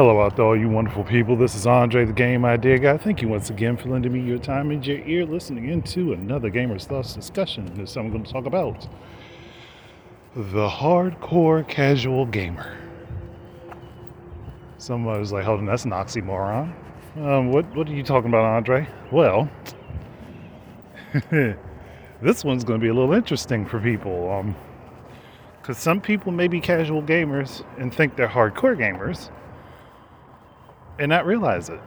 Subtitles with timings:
[0.00, 1.36] Hello out there, all you wonderful people.
[1.36, 2.96] This is Andre, the Game Idea Guy.
[2.96, 6.48] Thank you once again for lending me your time and your ear listening into another
[6.48, 7.70] Gamer's Thoughts discussion.
[7.74, 8.88] This I'm going to talk about
[10.34, 12.78] the hardcore casual gamer.
[14.78, 16.72] Somebody was like, hold on, that's an oxymoron.
[17.16, 18.88] Um, what, what are you talking about, Andre?
[19.12, 19.50] Well,
[22.22, 24.30] this one's going to be a little interesting for people.
[24.30, 24.56] Um,
[25.60, 29.30] because some people may be casual gamers and think they're hardcore gamers
[31.00, 31.80] and not realize it.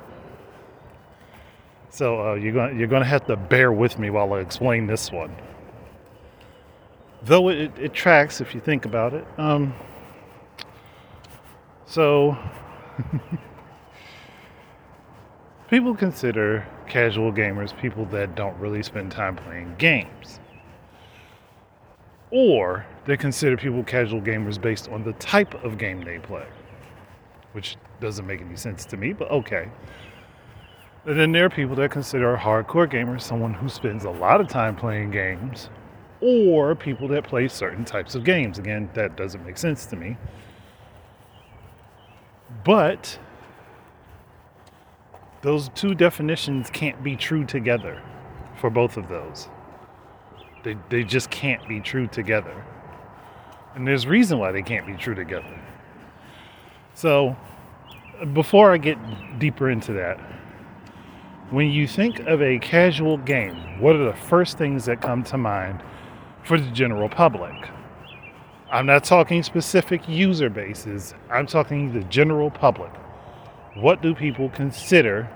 [1.90, 4.88] So uh, you're going you're going to have to bear with me while I explain
[4.88, 5.34] this one.
[7.22, 9.26] Though it, it tracks if you think about it.
[9.38, 9.74] Um,
[11.86, 12.36] so
[15.70, 20.40] people consider casual gamers people that don't really spend time playing games.
[22.32, 26.48] Or they consider people casual gamers based on the type of game they play
[27.54, 29.70] which doesn't make any sense to me, but okay.
[31.06, 34.40] And then there are people that consider a hardcore gamer someone who spends a lot
[34.40, 35.70] of time playing games,
[36.22, 38.58] or people that play certain types of games.
[38.58, 40.16] Again, that doesn't make sense to me.
[42.64, 43.20] But
[45.42, 48.02] those two definitions can't be true together
[48.56, 49.50] for both of those.
[50.64, 52.64] They, they just can't be true together.
[53.76, 55.60] And there's reason why they can't be true together.
[56.94, 57.36] So,
[58.32, 58.98] before I get
[59.40, 60.20] deeper into that,
[61.50, 65.38] when you think of a casual game, what are the first things that come to
[65.38, 65.84] mind
[66.44, 67.54] for the general public?
[68.72, 72.92] I'm not talking specific user bases, I'm talking the general public.
[73.76, 75.30] What do people consider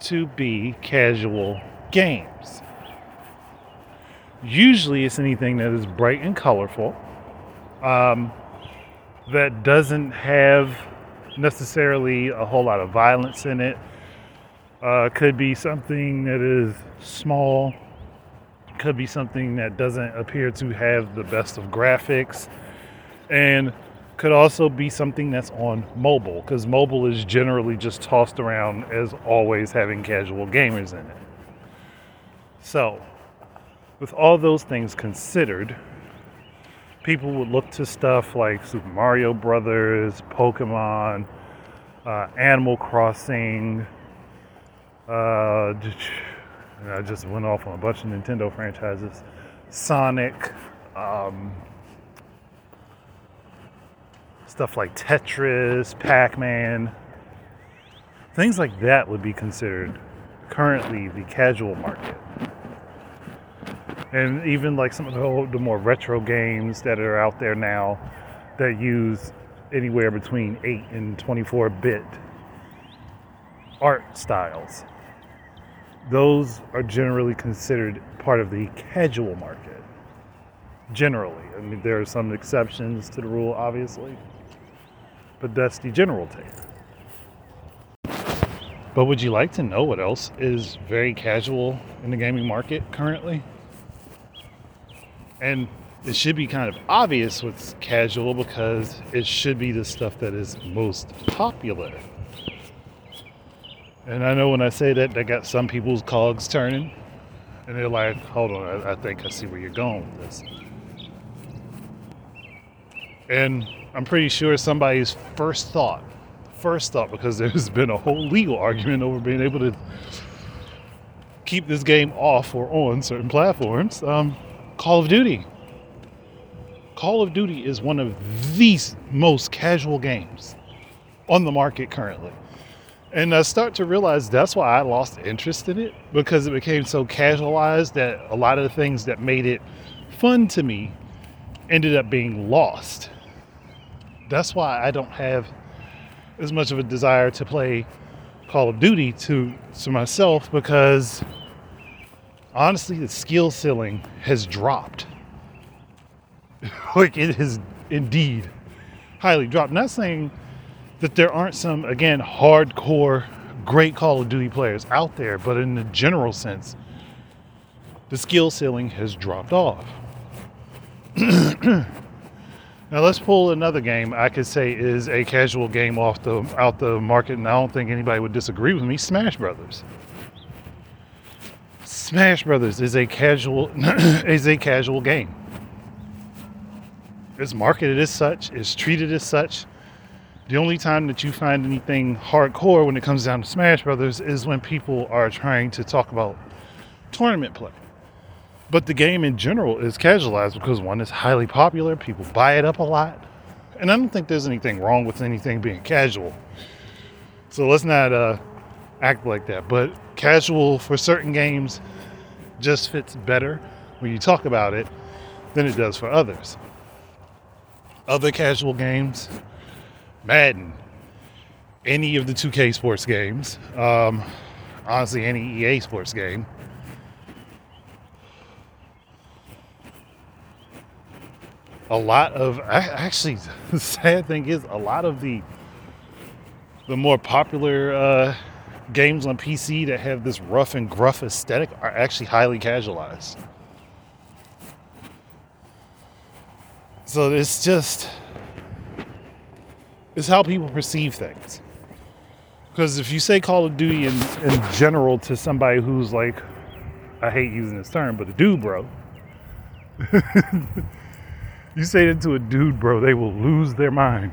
[0.00, 1.60] to be casual
[1.92, 2.62] games?
[4.42, 6.96] Usually, it's anything that is bright and colorful.
[7.82, 8.32] Um,
[9.32, 10.76] that doesn't have
[11.38, 13.76] necessarily a whole lot of violence in it.
[14.82, 17.72] Uh, could be something that is small,
[18.78, 22.48] could be something that doesn't appear to have the best of graphics,
[23.30, 23.72] and
[24.16, 29.14] could also be something that's on mobile because mobile is generally just tossed around as
[29.26, 31.16] always having casual gamers in it.
[32.62, 33.00] So,
[34.00, 35.76] with all those things considered,
[37.06, 41.24] people would look to stuff like Super Mario Brothers, Pokemon,
[42.04, 43.86] uh, Animal Crossing.
[45.08, 49.22] Uh, I just went off on a bunch of Nintendo franchises.
[49.70, 50.52] Sonic.
[50.96, 51.54] Um,
[54.48, 56.90] stuff like Tetris, Pac Man.
[58.34, 59.96] Things like that would be considered
[60.50, 62.16] currently the casual market
[64.16, 67.98] and even like some of the, the more retro games that are out there now
[68.58, 69.32] that use
[69.74, 72.02] anywhere between 8 and 24 bit
[73.82, 74.84] art styles
[76.10, 79.82] those are generally considered part of the casual market
[80.92, 81.44] generally.
[81.54, 84.16] I mean there are some exceptions to the rule obviously
[85.40, 86.46] but that's the general take.
[88.94, 92.82] But would you like to know what else is very casual in the gaming market
[92.92, 93.42] currently
[95.40, 95.68] and
[96.04, 100.34] it should be kind of obvious what's casual because it should be the stuff that
[100.34, 101.98] is most popular.
[104.06, 106.92] And I know when I say that, that got some people's cogs turning.
[107.66, 110.42] And they're like, hold on, I, I think I see where you're going with this.
[113.28, 116.04] And I'm pretty sure somebody's first thought,
[116.54, 119.74] first thought, because there's been a whole legal argument over being able to
[121.44, 124.04] keep this game off or on certain platforms.
[124.04, 124.36] Um,
[124.76, 125.44] Call of Duty.
[126.96, 128.14] Call of Duty is one of
[128.56, 128.78] the
[129.10, 130.54] most casual games
[131.28, 132.32] on the market currently.
[133.12, 136.84] And I start to realize that's why I lost interest in it because it became
[136.84, 139.62] so casualized that a lot of the things that made it
[140.18, 140.92] fun to me
[141.70, 143.10] ended up being lost.
[144.28, 145.46] That's why I don't have
[146.38, 147.86] as much of a desire to play
[148.48, 151.22] Call of Duty to to myself because
[152.56, 155.06] honestly, the skill ceiling has dropped.
[156.96, 157.60] like it has
[157.90, 158.50] indeed
[159.18, 159.72] highly dropped.
[159.72, 160.30] Not saying
[161.00, 163.26] that there aren't some, again, hardcore,
[163.64, 166.76] great Call of Duty players out there, but in the general sense,
[168.08, 169.84] the skill ceiling has dropped off.
[171.16, 171.86] now
[172.90, 177.00] let's pull another game I could say is a casual game off the out the
[177.00, 178.96] market, and I don't think anybody would disagree with me.
[178.96, 179.82] Smash Brothers.
[181.96, 183.70] Smash Brothers is a casual
[184.26, 185.34] is a casual game.
[187.38, 189.64] It's marketed as such, it's treated as such,
[190.50, 194.20] The only time that you find anything hardcore when it comes down to Smash Brothers
[194.20, 196.36] is when people are trying to talk about
[197.12, 197.72] tournament play.
[198.70, 202.66] But the game in general is casualized because one is highly popular, people buy it
[202.66, 203.24] up a lot.
[203.80, 206.34] And I don't think there's anything wrong with anything being casual.
[207.48, 208.36] So let's not uh,
[209.02, 209.68] act like that.
[209.68, 211.80] But casual for certain games
[212.60, 213.60] just fits better
[213.98, 214.86] when you talk about it
[215.54, 216.56] than it does for others.
[218.08, 219.28] Other casual games,
[220.24, 220.72] Madden,
[221.84, 224.22] any of the 2K sports games, um,
[224.86, 226.46] honestly, any EA sports game.
[231.88, 233.38] A lot of actually,
[233.70, 235.42] the sad thing is, a lot of the
[236.88, 238.34] the more popular uh,
[238.92, 243.38] games on PC that have this rough and gruff aesthetic are actually highly casualized.
[247.04, 248.08] So it's just
[250.16, 251.60] it's how people perceive things.
[252.70, 256.42] Because if you say Call of Duty in, in general to somebody who's like,
[257.22, 258.86] I hate using this term, but a dude, bro.
[261.74, 264.32] you say it to a dude, bro, they will lose their mind.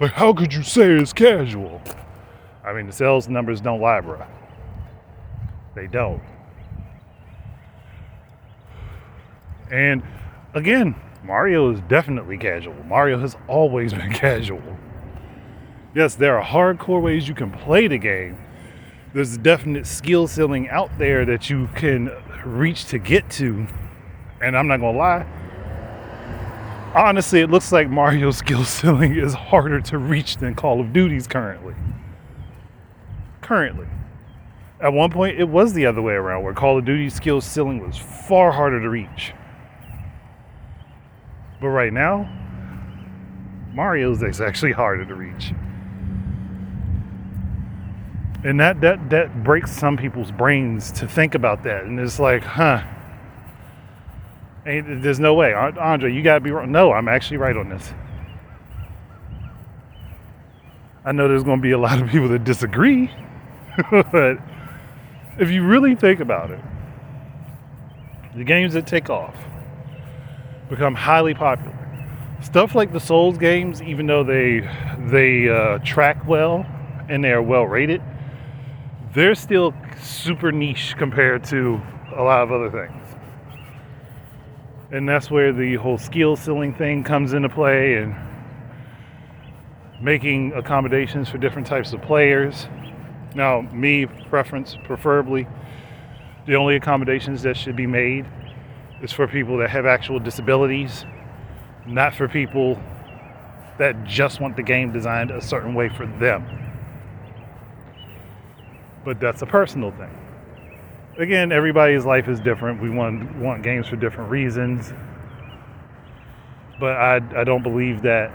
[0.00, 1.80] Like, how could you say it's casual?
[2.64, 4.24] I mean, the sales numbers don't lie, bro.
[5.74, 6.22] They don't.
[9.70, 10.02] And
[10.54, 10.94] again,
[11.24, 12.74] Mario is definitely casual.
[12.84, 14.62] Mario has always been casual.
[15.94, 18.38] Yes, there are hardcore ways you can play the game.
[19.12, 22.10] There's a definite skill ceiling out there that you can
[22.44, 23.66] reach to get to.
[24.40, 25.26] And I'm not gonna lie,
[26.94, 31.26] honestly, it looks like Mario's skill ceiling is harder to reach than Call of Duty's
[31.26, 31.74] currently
[33.42, 33.86] currently.
[34.80, 37.86] At one point, it was the other way around, where Call of Duty skill ceiling
[37.86, 39.32] was far harder to reach.
[41.60, 42.28] But right now,
[43.72, 45.52] Mario's is actually harder to reach.
[48.44, 51.84] And that, that, that breaks some people's brains to think about that.
[51.84, 52.82] And it's like, huh.
[54.66, 55.54] Ain't, there's no way.
[55.54, 56.72] Andre, you got to be wrong.
[56.72, 57.92] No, I'm actually right on this.
[61.04, 63.10] I know there's to be a lot of people that disagree.
[63.90, 64.38] but
[65.38, 66.60] if you really think about it,
[68.36, 69.34] the games that take off
[70.68, 71.78] become highly popular.
[72.40, 74.60] Stuff like the Souls games, even though they
[74.98, 76.66] they uh, track well
[77.08, 78.02] and they are well rated,
[79.14, 81.80] they're still super niche compared to
[82.16, 83.02] a lot of other things.
[84.90, 88.14] And that's where the whole skill ceiling thing comes into play and
[90.00, 92.66] making accommodations for different types of players
[93.34, 95.46] now, me preference, preferably,
[96.46, 98.26] the only accommodations that should be made
[99.00, 101.04] is for people that have actual disabilities,
[101.86, 102.80] not for people
[103.78, 106.44] that just want the game designed a certain way for them.
[109.04, 110.16] But that's a personal thing.
[111.18, 112.80] Again, everybody's life is different.
[112.80, 114.92] We want want games for different reasons.
[116.80, 118.30] But I, I don't believe that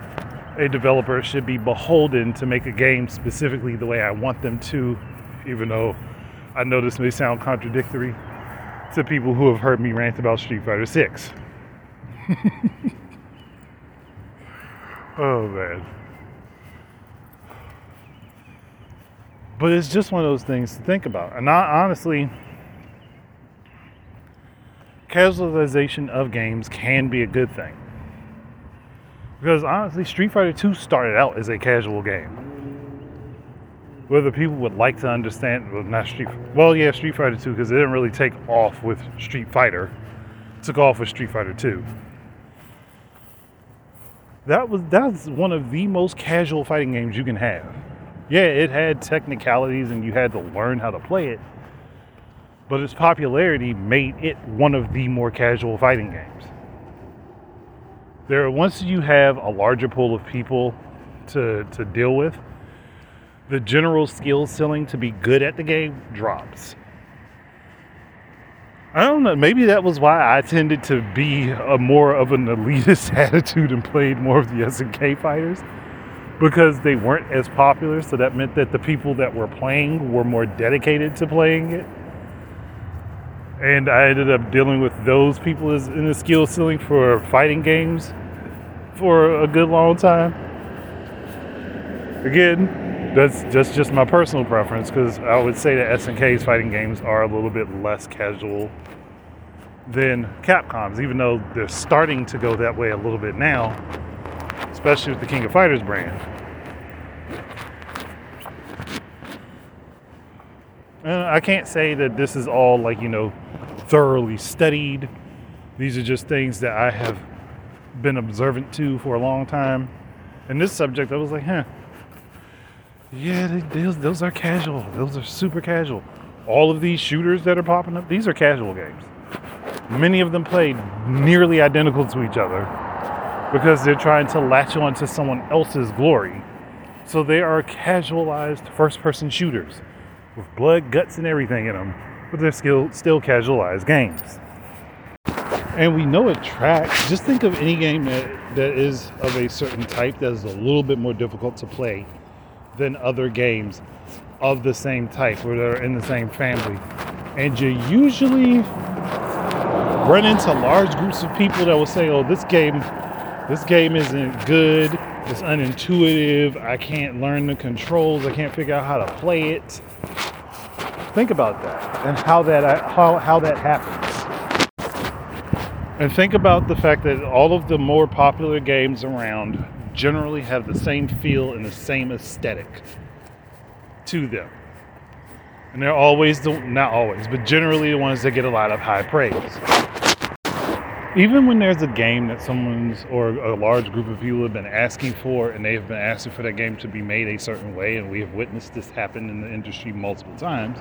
[0.57, 4.59] a developer should be beholden to make a game specifically the way I want them
[4.59, 4.97] to,
[5.47, 5.95] even though
[6.55, 8.15] I know this may sound contradictory
[8.95, 11.31] to people who have heard me rant about Street Fighter 6.
[15.17, 15.85] oh man.
[19.59, 21.35] But it's just one of those things to think about.
[21.35, 22.29] And I, honestly,
[25.09, 27.75] casualization of games can be a good thing.
[29.39, 32.43] Because honestly, Street Fighter 2 started out as a casual game.
[34.07, 37.69] Whether people would like to understand, well, not Street, well, yeah, Street Fighter 2, because
[37.69, 39.91] it didn't really take off with Street Fighter.
[40.57, 41.83] It took off with Street Fighter 2.
[44.47, 47.75] That was that's one of the most casual fighting games you can have.
[48.29, 51.39] Yeah, it had technicalities and you had to learn how to play it,
[52.69, 56.45] but its popularity made it one of the more casual fighting games
[58.27, 60.73] there once you have a larger pool of people
[61.27, 62.37] to to deal with,
[63.49, 66.75] the general skill ceiling to be good at the game drops.
[68.93, 69.35] I don't know.
[69.35, 73.83] Maybe that was why I tended to be a more of an elitist attitude and
[73.83, 75.59] played more of the SNK fighters
[76.39, 78.01] because they weren't as popular.
[78.01, 81.85] So that meant that the people that were playing were more dedicated to playing it.
[83.61, 88.13] And I ended up dealing with those people in the skill ceiling for fighting games
[88.95, 90.33] for a good long time.
[92.23, 97.01] Again, that's just just my personal preference because I would say that SNK's fighting games
[97.01, 98.69] are a little bit less casual
[99.87, 103.71] than Capcom's, even though they're starting to go that way a little bit now,
[104.71, 106.46] especially with the King of Fighters brand.
[111.07, 113.31] Uh, I can't say that this is all like, you know,
[113.87, 115.07] thoroughly studied.
[115.77, 117.17] These are just things that I have
[118.01, 119.87] been observant to for a long time.
[120.49, 121.63] And this subject, I was like, huh.
[123.13, 124.85] Yeah, they, those, those are casual.
[124.95, 126.03] Those are super casual.
[126.45, 129.01] All of these shooters that are popping up, these are casual games.
[129.89, 130.75] Many of them play
[131.07, 132.63] nearly identical to each other
[133.53, 136.43] because they're trying to latch on to someone else's glory.
[137.05, 139.75] So they are casualized first person shooters
[140.37, 141.93] with blood, guts, and everything in them,
[142.31, 144.39] but they're still, still casualized games.
[145.75, 147.09] And we know it tracks.
[147.09, 150.55] Just think of any game that, that is of a certain type that is a
[150.55, 152.05] little bit more difficult to play
[152.77, 153.81] than other games
[154.39, 156.79] of the same type or that are in the same family.
[157.35, 158.59] And you usually
[160.07, 162.79] run into large groups of people that will say, "Oh, this game,
[163.49, 164.96] this game isn't good.
[165.29, 166.61] It's unintuitive.
[166.61, 168.25] I can't learn the controls.
[168.25, 169.81] I can't figure out how to play it."
[171.13, 174.07] Think about that and how that uh, how how that happens.
[175.99, 180.67] And think about the fact that all of the more popular games around generally have
[180.67, 182.83] the same feel and the same aesthetic
[184.05, 184.47] to them.
[185.73, 188.79] And they're always the not always, but generally the ones that get a lot of
[188.79, 189.33] high praise.
[191.15, 194.67] Even when there's a game that someone's or a large group of people have been
[194.67, 197.75] asking for and they have been asking for that game to be made a certain
[197.75, 200.77] way, and we have witnessed this happen in the industry multiple times,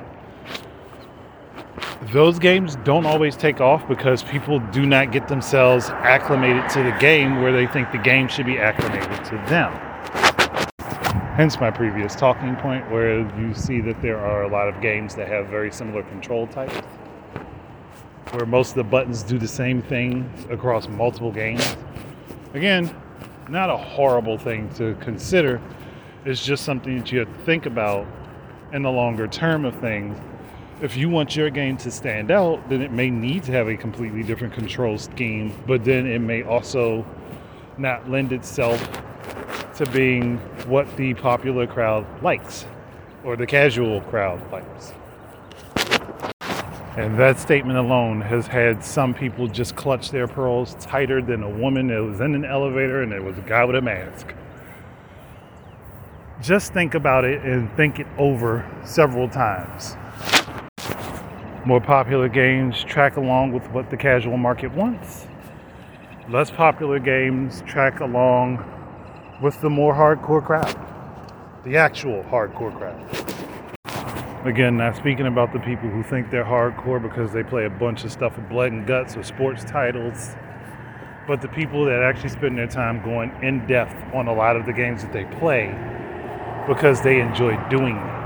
[2.13, 6.95] those games don't always take off because people do not get themselves acclimated to the
[7.01, 9.73] game where they think the game should be acclimated to them.
[11.37, 15.15] Hence my previous talking point, where you see that there are a lot of games
[15.15, 16.75] that have very similar control types,
[18.33, 21.77] where most of the buttons do the same thing across multiple games.
[22.55, 22.95] Again,
[23.49, 25.61] not a horrible thing to consider,
[26.25, 28.07] it's just something that you have to think about
[28.73, 30.19] in the longer term of things
[30.83, 33.77] if you want your game to stand out, then it may need to have a
[33.77, 37.05] completely different control scheme, but then it may also
[37.79, 38.83] not lend itself
[39.77, 42.67] to being what the popular crowd likes
[43.25, 44.93] or the casual crowd likes.
[46.97, 51.51] And that statement alone has had some people just clutch their pearls tighter than a
[51.51, 54.35] woman that was in an elevator and there was a guy with a mask.
[56.43, 59.97] Just think about it and think it over several times
[61.67, 65.27] more popular games track along with what the casual market wants.
[66.29, 68.65] Less popular games track along
[69.43, 70.79] with the more hardcore crowd,
[71.65, 73.36] the actual hardcore crowd.
[74.47, 78.05] Again, not speaking about the people who think they're hardcore because they play a bunch
[78.05, 80.37] of stuff with blood and guts or sports titles,
[81.27, 84.65] but the people that actually spend their time going in depth on a lot of
[84.65, 85.75] the games that they play
[86.69, 88.17] because they enjoy doing it.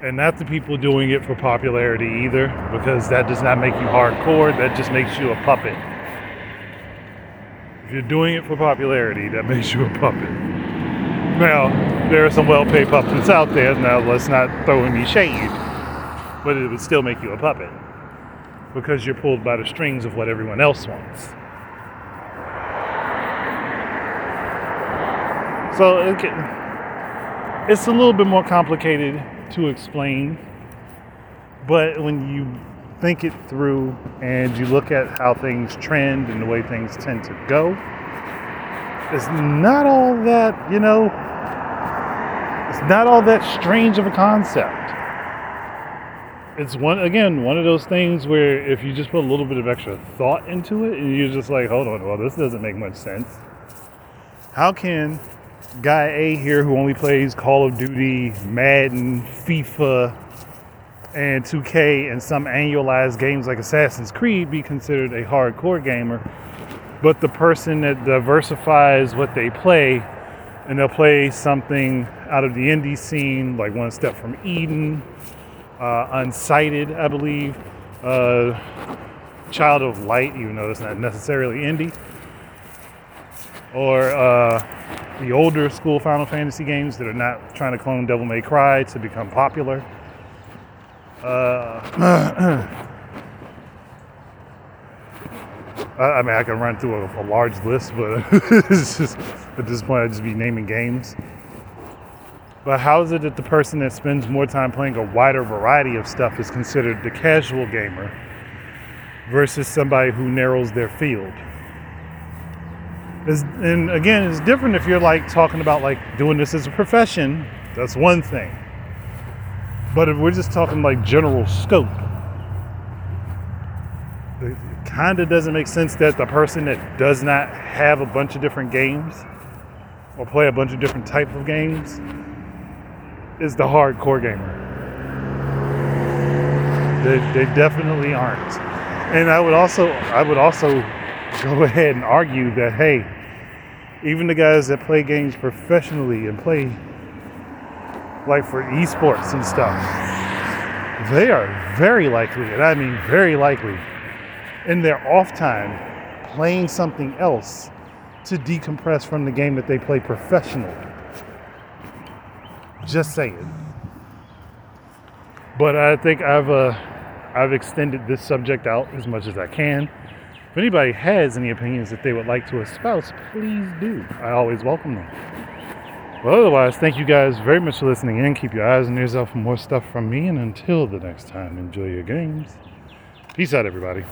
[0.00, 3.88] and not the people doing it for popularity either, because that does not make you
[3.88, 5.74] hardcore, that just makes you a puppet.
[7.84, 10.30] If you're doing it for popularity, that makes you a puppet.
[11.40, 15.50] Now, there are some well paid puppets out there, now let's not throw any shade,
[16.44, 17.70] but it would still make you a puppet
[18.74, 21.28] because you're pulled by the strings of what everyone else wants.
[25.76, 26.00] So
[27.68, 29.22] it's a little bit more complicated
[29.52, 30.38] to explain.
[31.66, 32.46] But when you
[33.00, 37.22] think it through and you look at how things trend and the way things tend
[37.24, 37.76] to go,
[39.12, 41.10] it's not all that, you know,
[42.78, 44.92] it's not all that strange of a concept.
[46.60, 49.56] It's one, again, one of those things where if you just put a little bit
[49.56, 52.76] of extra thought into it and you're just like, hold on, well, this doesn't make
[52.76, 53.26] much sense.
[54.52, 55.18] How can
[55.82, 60.16] guy A here who only plays Call of Duty, Madden, FIFA,
[61.16, 66.20] and 2K and some annualized games like Assassin's Creed be considered a hardcore gamer.
[67.02, 70.00] But the person that diversifies what they play
[70.68, 75.02] and they'll play something out of the indie scene, like One Step from Eden,
[75.80, 77.56] uh, Unsighted, I believe,
[78.02, 78.60] uh,
[79.50, 81.96] Child of Light, even though it's not necessarily indie,
[83.74, 88.26] or uh, the older school Final Fantasy games that are not trying to clone Devil
[88.26, 89.82] May Cry to become popular.
[95.78, 98.24] Uh, I mean, I can run through a, a large list, but
[98.70, 99.18] it's just,
[99.56, 101.14] at this point, I'd just be naming games.
[102.64, 105.96] But how is it that the person that spends more time playing a wider variety
[105.96, 108.12] of stuff is considered the casual gamer
[109.30, 111.32] versus somebody who narrows their field?
[113.26, 116.70] Is and again, it's different if you're like talking about like doing this as a
[116.70, 117.46] profession.
[117.74, 118.54] That's one thing.
[119.94, 121.88] But if we're just talking like general scope,
[124.40, 128.36] it kind of doesn't make sense that the person that does not have a bunch
[128.36, 129.14] of different games
[130.16, 132.00] or play a bunch of different type of games
[133.40, 134.54] is the hardcore gamer.
[137.04, 138.58] They, they definitely aren't.
[139.14, 140.68] And I would also I would also
[141.42, 143.06] go ahead and argue that hey,
[144.04, 146.66] even the guys that play games professionally and play
[148.28, 149.80] like for esports and stuff,
[151.10, 153.78] they are very likely, and I mean very likely,
[154.66, 157.70] in their off time playing something else
[158.24, 160.74] to decompress from the game that they play professionally.
[162.86, 163.54] Just saying.
[165.58, 166.76] But I think I've uh,
[167.34, 169.88] I've extended this subject out as much as I can.
[170.50, 174.04] If anybody has any opinions that they would like to espouse, please do.
[174.20, 175.06] I always welcome them.
[176.24, 178.34] Well, otherwise, thank you guys very much for listening in.
[178.34, 180.26] Keep your eyes and ears out for more stuff from me.
[180.26, 182.56] And until the next time, enjoy your games.
[183.34, 184.04] Peace out, everybody.